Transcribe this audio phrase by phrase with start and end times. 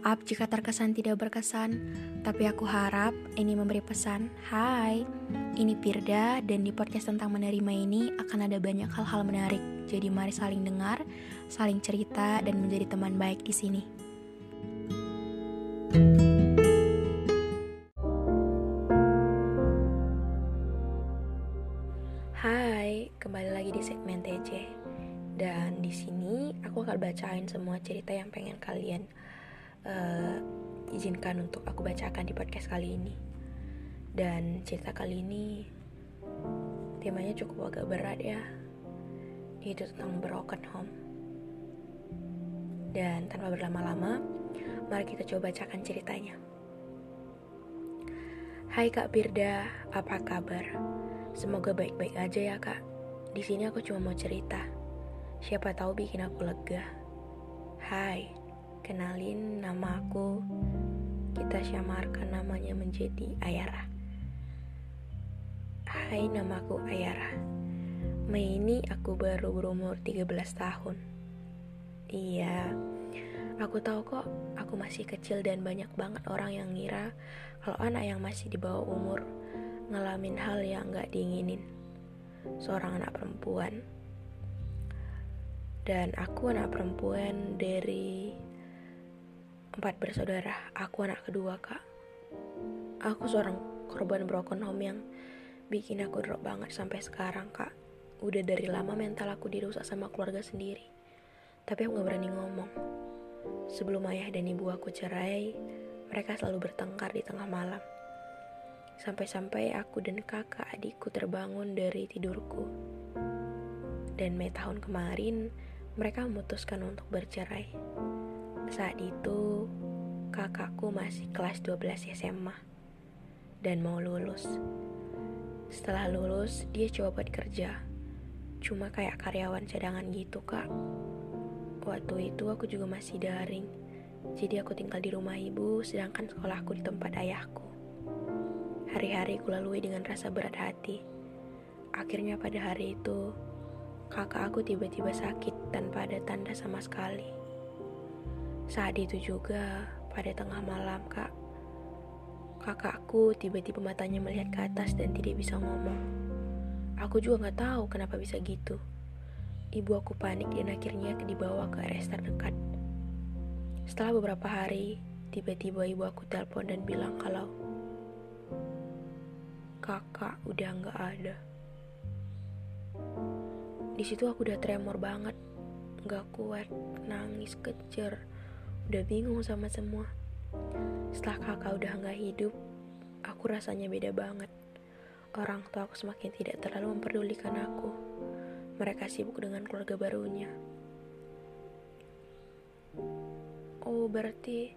[0.00, 1.76] Maaf jika terkesan tidak berkesan,
[2.24, 4.32] tapi aku harap ini memberi pesan.
[4.48, 5.04] Hai,
[5.60, 9.60] ini Pirda dan di podcast tentang menerima ini akan ada banyak hal-hal menarik.
[9.92, 11.04] Jadi mari saling dengar,
[11.52, 13.84] saling cerita dan menjadi teman baik di sini.
[22.40, 24.64] Hai, kembali lagi di segmen TJ.
[25.36, 29.04] Dan di sini aku akan bacain semua cerita yang pengen kalian
[29.86, 30.36] uh,
[30.90, 33.14] izinkan untuk aku bacakan di podcast kali ini.
[34.10, 35.64] Dan cerita kali ini
[37.00, 38.40] temanya cukup agak berat ya.
[39.62, 40.92] Itu tentang broken home.
[42.90, 44.18] Dan tanpa berlama-lama,
[44.90, 46.34] mari kita coba bacakan ceritanya.
[48.70, 50.62] Hai Kak Birda, apa kabar?
[51.34, 52.82] Semoga baik-baik aja ya Kak.
[53.30, 54.58] Di sini aku cuma mau cerita.
[55.38, 56.82] Siapa tahu bikin aku lega.
[57.78, 58.39] Hai,
[58.90, 60.42] Kenalin nama aku.
[61.38, 63.86] Kita syamarkan namanya menjadi Ayara.
[65.86, 67.38] Hai, namaku Ayara.
[68.26, 70.26] Mei ini aku baru berumur 13
[70.58, 70.98] tahun.
[72.10, 72.74] Iya,
[73.62, 74.26] aku tahu kok
[74.58, 77.14] aku masih kecil dan banyak banget orang yang ngira
[77.62, 79.22] kalau anak yang masih di bawah umur
[79.94, 81.62] ngalamin hal yang gak diinginin.
[82.58, 83.86] Seorang anak perempuan.
[85.86, 88.49] Dan aku anak perempuan dari
[89.80, 91.80] Empat bersaudara, aku anak kedua kak.
[93.00, 95.00] Aku seorang korban broken home yang
[95.72, 97.72] bikin aku drop banget sampai sekarang kak.
[98.20, 100.84] Udah dari lama mental aku dirusak sama keluarga sendiri.
[101.64, 102.70] Tapi aku gak berani ngomong.
[103.72, 105.56] Sebelum ayah dan ibu aku cerai,
[106.12, 107.80] mereka selalu bertengkar di tengah malam.
[109.00, 112.68] Sampai-sampai aku dan kakak adikku terbangun dari tidurku.
[114.12, 115.48] Dan Mei tahun kemarin,
[115.96, 118.19] mereka memutuskan untuk bercerai.
[118.70, 119.66] Saat itu,
[120.30, 122.54] kakakku masih kelas 12 SMA
[123.66, 124.46] dan mau lulus.
[125.74, 127.82] Setelah lulus, dia coba buat kerja.
[128.62, 130.70] Cuma kayak karyawan cadangan gitu, Kak.
[131.82, 133.66] Waktu itu aku juga masih daring.
[134.38, 137.66] Jadi aku tinggal di rumah ibu, sedangkan sekolahku di tempat ayahku.
[138.94, 141.02] Hari-hari ku lalui dengan rasa berat hati.
[141.90, 143.34] Akhirnya pada hari itu,
[144.14, 147.39] kakak aku tiba-tiba sakit tanpa ada tanda sama sekali.
[148.70, 149.82] Saat itu juga,
[150.14, 151.34] pada tengah malam, Kak,
[152.62, 155.98] kakakku tiba-tiba matanya melihat ke atas dan tidak bisa ngomong.
[157.02, 158.78] Aku juga gak tahu kenapa bisa gitu.
[159.74, 162.54] Ibu aku panik dan akhirnya dibawa ke RS terdekat.
[163.90, 165.02] Setelah beberapa hari,
[165.34, 167.50] tiba-tiba ibu aku telepon dan bilang kalau
[169.82, 171.34] kakak udah gak ada.
[173.98, 175.34] Di situ aku udah tremor banget,
[176.06, 176.70] gak kuat,
[177.10, 178.30] nangis kejer
[178.90, 180.02] udah bingung sama semua.
[181.14, 182.50] Setelah kakak udah nggak hidup,
[183.22, 184.50] aku rasanya beda banget.
[185.38, 187.86] Orang tua aku semakin tidak terlalu memperdulikan aku.
[188.82, 190.50] Mereka sibuk dengan keluarga barunya.
[193.86, 194.74] Oh, berarti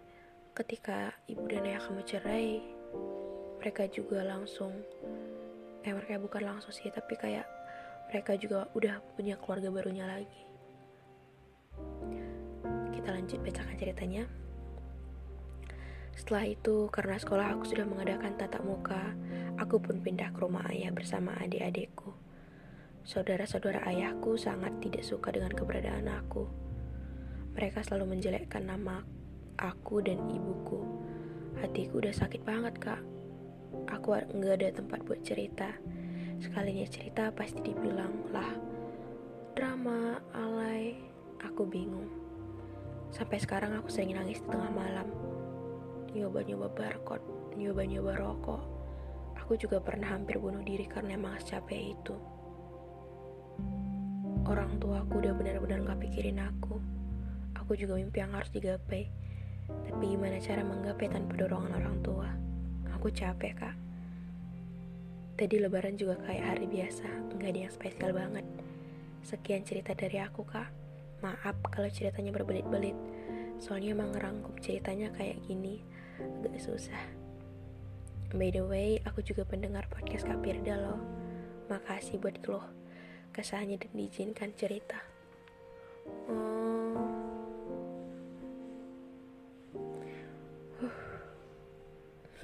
[0.53, 2.61] ketika ibu dan ayah kamu cerai,
[3.57, 4.77] mereka juga langsung,
[5.81, 7.49] eh mereka bukan langsung sih, tapi kayak
[8.13, 10.52] mereka juga udah punya keluarga barunya lagi
[13.03, 14.23] kita lanjut bacakan ceritanya.
[16.15, 19.11] Setelah itu, karena sekolah aku sudah mengadakan tatap muka,
[19.59, 22.15] aku pun pindah ke rumah ayah bersama adik-adikku.
[23.03, 26.47] Saudara-saudara ayahku sangat tidak suka dengan keberadaan aku.
[27.59, 29.03] Mereka selalu menjelekkan nama
[29.59, 30.79] aku dan ibuku.
[31.59, 33.03] Hatiku udah sakit banget, Kak.
[33.91, 35.75] Aku nggak ada tempat buat cerita.
[36.39, 38.55] Sekalinya cerita pasti dibilang, lah,
[39.59, 40.95] drama, alay.
[41.43, 42.22] Aku bingung.
[43.13, 45.05] Sampai sekarang aku sering nangis di tengah malam.
[46.17, 47.21] Nyoba-nyoba barcode,
[47.53, 48.63] nyoba-nyoba rokok.
[49.37, 52.17] Aku juga pernah hampir bunuh diri karena emang secapek itu.
[54.49, 56.81] Orang tua aku udah benar-benar gak pikirin aku.
[57.61, 59.13] Aku juga mimpi yang harus digapai.
[59.69, 62.27] Tapi gimana cara menggapai tanpa dorongan orang tua?
[62.97, 63.75] Aku capek, Kak.
[65.37, 67.07] Tadi lebaran juga kayak hari biasa,
[67.37, 68.45] nggak ada yang spesial banget.
[69.21, 70.82] Sekian cerita dari aku, Kak.
[71.23, 72.99] Maaf kalau ceritanya berbelit-belit.
[73.63, 75.79] Soalnya emang ngerangkum ceritanya kayak gini,
[76.19, 76.99] agak susah.
[78.35, 80.99] By the way, aku juga pendengar podcast Kak Pirda loh.
[81.71, 82.83] Makasih buat lo
[83.33, 84.99] kesahnya dan diizinkan cerita.
[86.29, 87.31] Oh.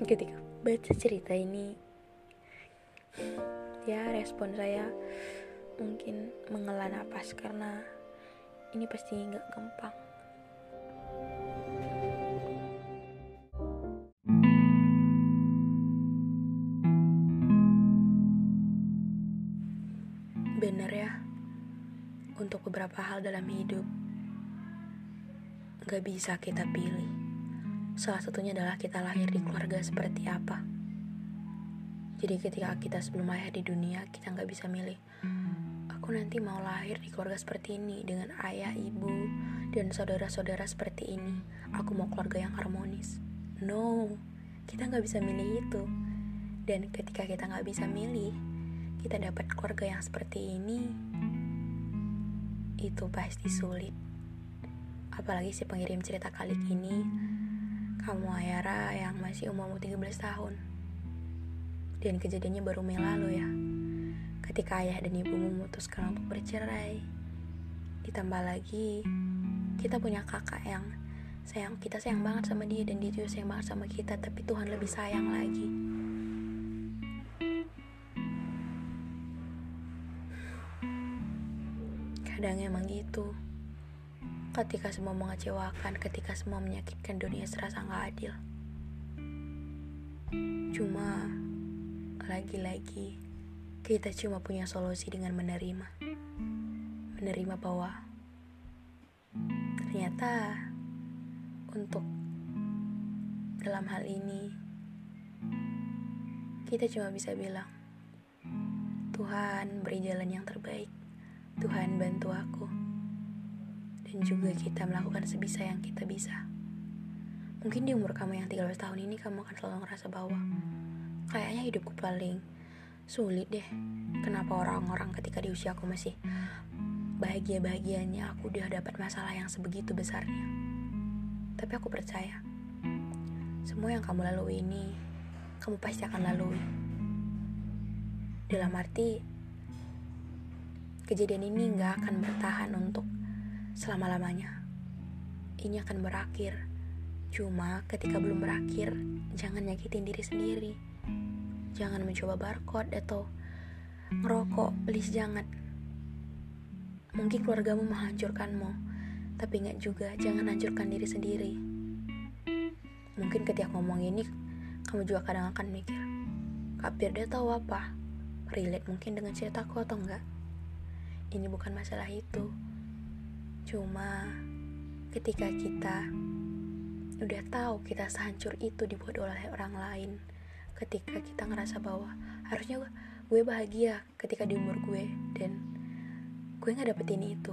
[0.01, 1.75] Ketika baca cerita ini,
[3.85, 4.87] ya respon saya
[5.77, 7.83] mungkin menghela nafas karena
[8.77, 9.95] ini pasti nggak gampang.
[20.60, 21.12] Bener ya
[22.39, 23.88] untuk beberapa hal dalam hidup
[25.89, 27.10] gak bisa kita pilih.
[27.98, 30.62] Salah satunya adalah kita lahir di keluarga seperti apa.
[32.19, 35.00] Jadi ketika kita sebelum lahir di dunia, kita nggak bisa milih.
[36.09, 39.29] Aku nanti mau lahir di keluarga seperti ini dengan ayah, ibu,
[39.69, 41.38] dan saudara-saudara seperti ini.
[41.77, 43.21] Aku mau keluarga yang harmonis.
[43.61, 44.17] No,
[44.65, 45.85] kita nggak bisa milih itu.
[46.65, 48.33] Dan ketika kita nggak bisa milih,
[49.06, 50.89] kita dapat keluarga yang seperti ini.
[52.81, 53.94] Itu pasti sulit.
[55.13, 57.05] Apalagi si pengirim cerita kali ini,
[58.01, 60.57] kamu Ayara yang masih umurmu 13 tahun.
[62.01, 63.69] Dan kejadiannya baru Mei lalu ya.
[64.50, 67.06] Ketika ayah dan ibu memutuskan untuk bercerai.
[68.01, 69.06] Ditambah lagi,
[69.78, 70.81] kita punya kakak yang
[71.50, 74.69] sayang kita sayang banget sama dia dan dia juga sayang banget sama kita tapi Tuhan
[74.69, 75.66] lebih sayang lagi
[82.22, 83.34] kadang emang gitu
[84.54, 88.34] ketika semua mengecewakan ketika semua menyakitkan dunia serasa nggak adil
[90.78, 91.34] cuma
[92.30, 93.28] lagi-lagi
[93.89, 95.97] kita cuma punya solusi dengan menerima.
[97.18, 97.89] Menerima bahwa
[99.81, 100.53] ternyata
[101.74, 102.06] untuk
[103.65, 104.53] dalam hal ini
[106.69, 107.65] kita cuma bisa bilang
[109.09, 110.94] Tuhan beri jalan yang terbaik.
[111.57, 112.69] Tuhan bantu aku.
[114.06, 116.45] Dan juga kita melakukan sebisa yang kita bisa.
[117.65, 120.38] Mungkin di umur kamu yang 13 tahun ini kamu akan selalu ngerasa bahwa
[121.30, 122.41] Kayaknya hidupku paling
[123.09, 123.65] sulit deh.
[124.21, 126.13] Kenapa orang-orang ketika di usia aku masih
[127.17, 130.45] bahagia-bahagianya aku udah dapat masalah yang sebegitu besarnya.
[131.57, 132.38] Tapi aku percaya,
[133.65, 134.94] semua yang kamu lalui ini,
[135.57, 136.61] kamu pasti akan lalui.
[138.45, 139.17] Dalam arti,
[141.09, 143.09] kejadian ini nggak akan bertahan untuk
[143.73, 144.62] selama-lamanya.
[145.57, 146.53] Ini akan berakhir.
[147.33, 148.94] Cuma ketika belum berakhir,
[149.33, 150.73] jangan nyakitin diri sendiri
[151.75, 153.27] jangan mencoba barcode atau
[154.10, 155.45] ngerokok please jangan.
[157.13, 158.69] Mungkin keluargamu menghancurkanmu
[159.39, 160.13] tapi nggak juga.
[160.18, 161.54] Jangan hancurkan diri sendiri.
[163.19, 164.24] Mungkin ketika ngomong ini
[164.88, 166.01] kamu juga kadang akan mikir
[166.80, 167.92] Kak Firda tahu apa?
[168.56, 170.24] Relate mungkin dengan ceritaku atau enggak
[171.30, 172.50] ini bukan masalah itu.
[173.68, 174.25] Cuma
[175.13, 176.07] ketika kita
[177.19, 180.12] udah tahu kita sehancur itu dibuat oleh orang lain
[180.79, 182.07] ketika kita ngerasa bahwa
[182.47, 182.79] harusnya
[183.27, 185.59] gue bahagia ketika di umur gue dan
[186.63, 187.51] gue nggak dapetin itu.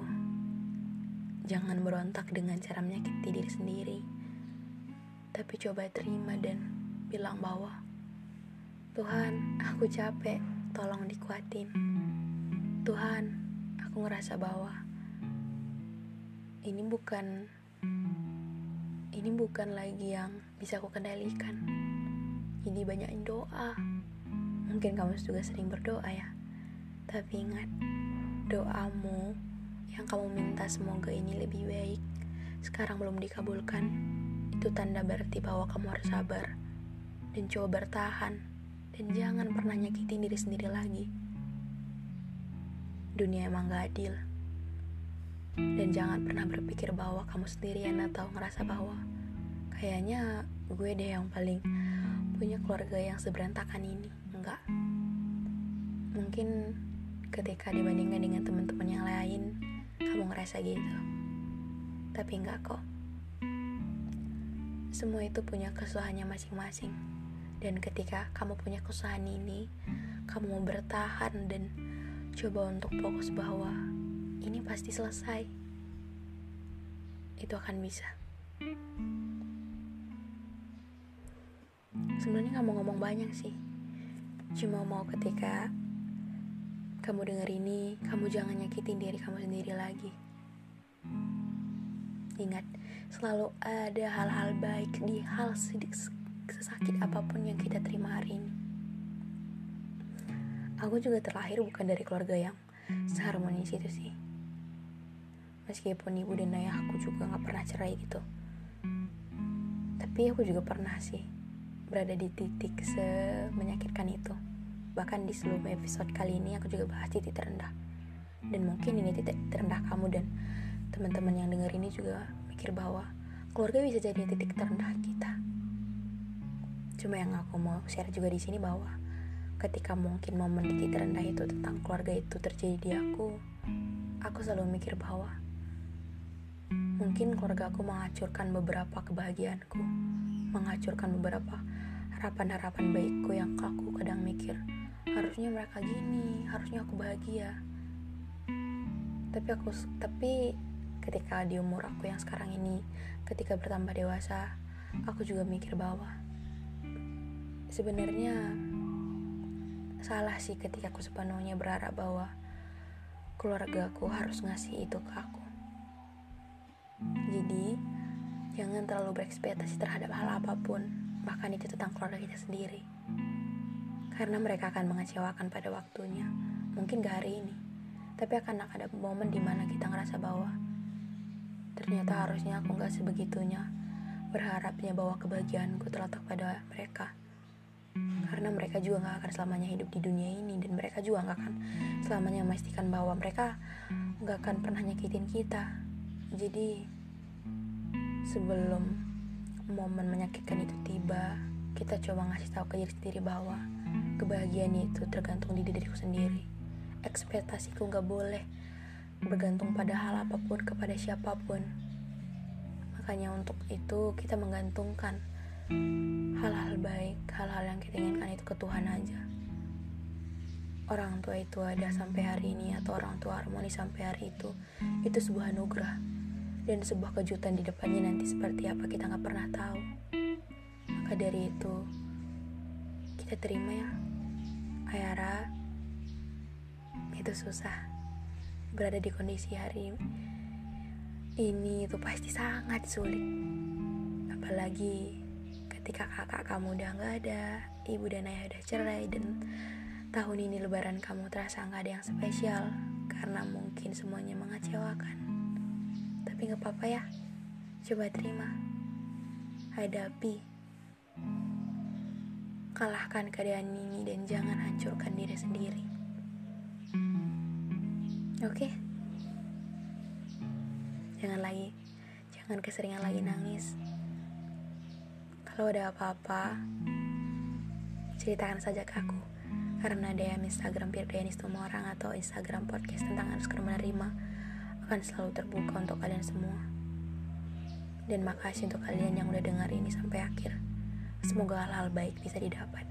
[1.46, 3.98] Jangan berontak dengan cara menyakiti diri sendiri.
[5.34, 6.62] Tapi coba terima dan
[7.10, 7.82] bilang bahwa
[8.94, 10.38] Tuhan aku capek
[10.70, 11.68] tolong dikuatin.
[12.86, 13.24] Tuhan
[13.82, 14.70] aku ngerasa bahwa
[16.62, 17.50] ini bukan
[19.14, 21.75] ini bukan lagi yang bisa aku kendalikan
[22.66, 23.78] ini banyakin doa.
[24.66, 26.28] Mungkin kamu juga sering berdoa ya.
[27.06, 27.70] Tapi ingat,
[28.50, 29.38] doamu
[29.94, 32.02] yang kamu minta semoga ini lebih baik
[32.66, 33.84] sekarang belum dikabulkan.
[34.50, 36.46] Itu tanda berarti bahwa kamu harus sabar
[37.30, 38.42] dan coba bertahan
[38.90, 41.06] dan jangan pernah nyakitin diri sendiri lagi.
[43.14, 44.12] Dunia emang gak adil.
[45.56, 49.00] Dan jangan pernah berpikir bahwa kamu sendirian atau ngerasa bahwa
[49.72, 51.64] kayaknya gue deh yang paling
[52.36, 54.12] punya keluarga yang seberantakan ini?
[54.36, 54.60] Enggak.
[56.12, 56.76] Mungkin
[57.32, 59.42] ketika dibandingkan dengan teman-teman yang lain
[59.96, 60.96] kamu ngerasa gitu.
[62.12, 62.82] Tapi enggak kok.
[64.92, 66.92] Semua itu punya kesusahannya masing-masing.
[67.56, 69.72] Dan ketika kamu punya kesusahan ini
[70.28, 71.72] kamu mau bertahan dan
[72.36, 73.72] coba untuk fokus bahwa
[74.44, 75.48] ini pasti selesai.
[77.40, 78.04] Itu akan bisa
[82.22, 83.54] sebenarnya nggak mau ngomong banyak sih
[84.56, 85.68] Cuma mau ketika
[87.04, 90.08] kamu denger ini, kamu jangan nyakitin diri kamu sendiri lagi.
[92.40, 92.64] Ingat,
[93.12, 98.52] selalu ada hal-hal baik di hal sesakit apa pun yang kita terima hari ini.
[100.80, 102.56] Aku juga terlahir bukan dari keluarga yang
[103.12, 104.12] seharmonis itu sih.
[105.68, 108.24] Meskipun ibu dan ayahku juga gak pernah cerai gitu.
[110.00, 111.35] Tapi aku juga pernah sih
[111.86, 114.34] berada di titik semenyakitkan itu.
[114.98, 117.70] Bahkan di seluruh episode kali ini aku juga bahas titik terendah.
[118.42, 120.24] Dan mungkin ini titik terendah kamu dan
[120.90, 123.06] teman-teman yang dengar ini juga mikir bahwa
[123.54, 125.30] keluarga bisa jadi titik terendah kita.
[126.98, 128.90] Cuma yang aku mau share juga di sini bahwa
[129.62, 133.30] ketika mungkin momen titik terendah itu tentang keluarga itu terjadi di aku,
[134.26, 135.30] aku selalu mikir bahwa
[136.98, 139.80] mungkin keluarga aku menghancurkan beberapa kebahagiaanku,
[140.56, 141.60] menghancurkan beberapa
[142.16, 144.56] harapan-harapan baikku yang aku kadang mikir
[145.16, 147.56] harusnya mereka gini, harusnya aku bahagia.
[149.32, 150.52] Tapi aku tapi
[151.00, 152.84] ketika di umur aku yang sekarang ini,
[153.24, 154.60] ketika bertambah dewasa,
[155.08, 156.20] aku juga mikir bahwa
[157.72, 158.52] sebenarnya
[160.04, 162.28] salah sih ketika aku sepenuhnya berharap bahwa
[163.40, 165.44] keluarga aku harus ngasih itu ke aku.
[167.32, 167.95] Jadi,
[168.56, 170.80] jangan terlalu berekspektasi terhadap hal apa pun,
[171.28, 172.80] bahkan itu tentang keluarga kita sendiri.
[174.16, 176.24] Karena mereka akan mengecewakan pada waktunya,
[176.72, 177.52] mungkin gak hari ini,
[178.16, 180.48] tapi akan ada momen di mana kita ngerasa bahwa
[181.76, 183.60] ternyata harusnya aku gak sebegitunya
[184.32, 187.12] berharapnya bahwa kebahagiaanku terletak pada mereka.
[188.32, 191.54] Karena mereka juga gak akan selamanya hidup di dunia ini dan mereka juga gak akan
[192.08, 193.60] selamanya memastikan bahwa mereka
[194.24, 195.76] gak akan pernah nyakitin kita
[196.32, 196.95] jadi
[198.26, 198.82] sebelum
[199.70, 201.38] momen menyakitkan itu tiba,
[201.78, 203.54] kita coba ngasih tahu ke diri sendiri bahwa
[204.18, 206.42] kebahagiaan itu tergantung di diriku sendiri.
[207.06, 208.42] Ekspektasiku gak boleh
[209.22, 211.62] bergantung pada hal apa pun kepada siapa pun.
[212.98, 215.22] Makanya untuk itu kita menggantungkan
[216.42, 219.20] hal-hal baik, hal-hal yang kita inginkan itu ke Tuhan aja.
[220.86, 224.54] Orang tua itu ada sampai hari ini atau orang tua harmonis sampai hari itu,
[225.02, 226.15] itu sebuah anugerah
[226.66, 229.78] dan sebuah kejutan di depannya nanti seperti apa kita nggak pernah tahu.
[230.90, 231.74] Maka dari itu
[233.22, 233.90] kita terima ya,
[234.90, 235.46] Ayara.
[237.14, 237.86] Itu susah
[238.74, 239.94] berada di kondisi hari
[241.38, 243.22] ini itu pasti sangat sulit.
[244.34, 245.22] Apalagi
[245.70, 249.42] ketika kakak kamu udah nggak ada, ibu dan ayah udah cerai dan
[250.10, 252.62] tahun ini lebaran kamu terasa nggak ada yang spesial
[253.06, 255.25] karena mungkin semuanya mengecewakan.
[256.46, 257.02] Tapi gak apa-apa ya.
[257.82, 258.46] Coba terima.
[259.74, 260.38] Hadapi.
[262.70, 265.82] Kalahkan keadaan ini dan jangan hancurkan diri sendiri.
[268.46, 268.70] Oke?
[268.70, 268.72] Okay?
[271.18, 271.74] Jangan lagi.
[272.30, 273.74] Jangan keseringan lagi nangis.
[275.50, 276.62] Kalau ada apa-apa,
[278.22, 279.18] ceritakan saja ke aku
[279.82, 284.35] karena DM Instagram Firdayanis orang atau Instagram podcast tentang harus menerima
[284.86, 286.54] akan selalu terbuka untuk kalian semua.
[288.06, 290.54] Dan makasih untuk kalian yang udah dengar ini sampai akhir.
[291.26, 292.86] Semoga hal-hal baik bisa didapat.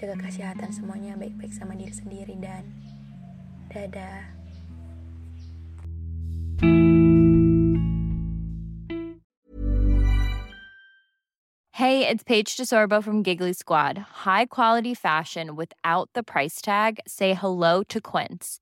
[0.00, 2.72] Jaga kesehatan semuanya baik-baik sama diri sendiri dan
[3.68, 4.32] dadah.
[11.76, 14.24] Hey, it's Paige DeSorbo from Giggly Squad.
[14.24, 16.96] High quality fashion without the price tag.
[17.04, 18.61] Say hello to Quince.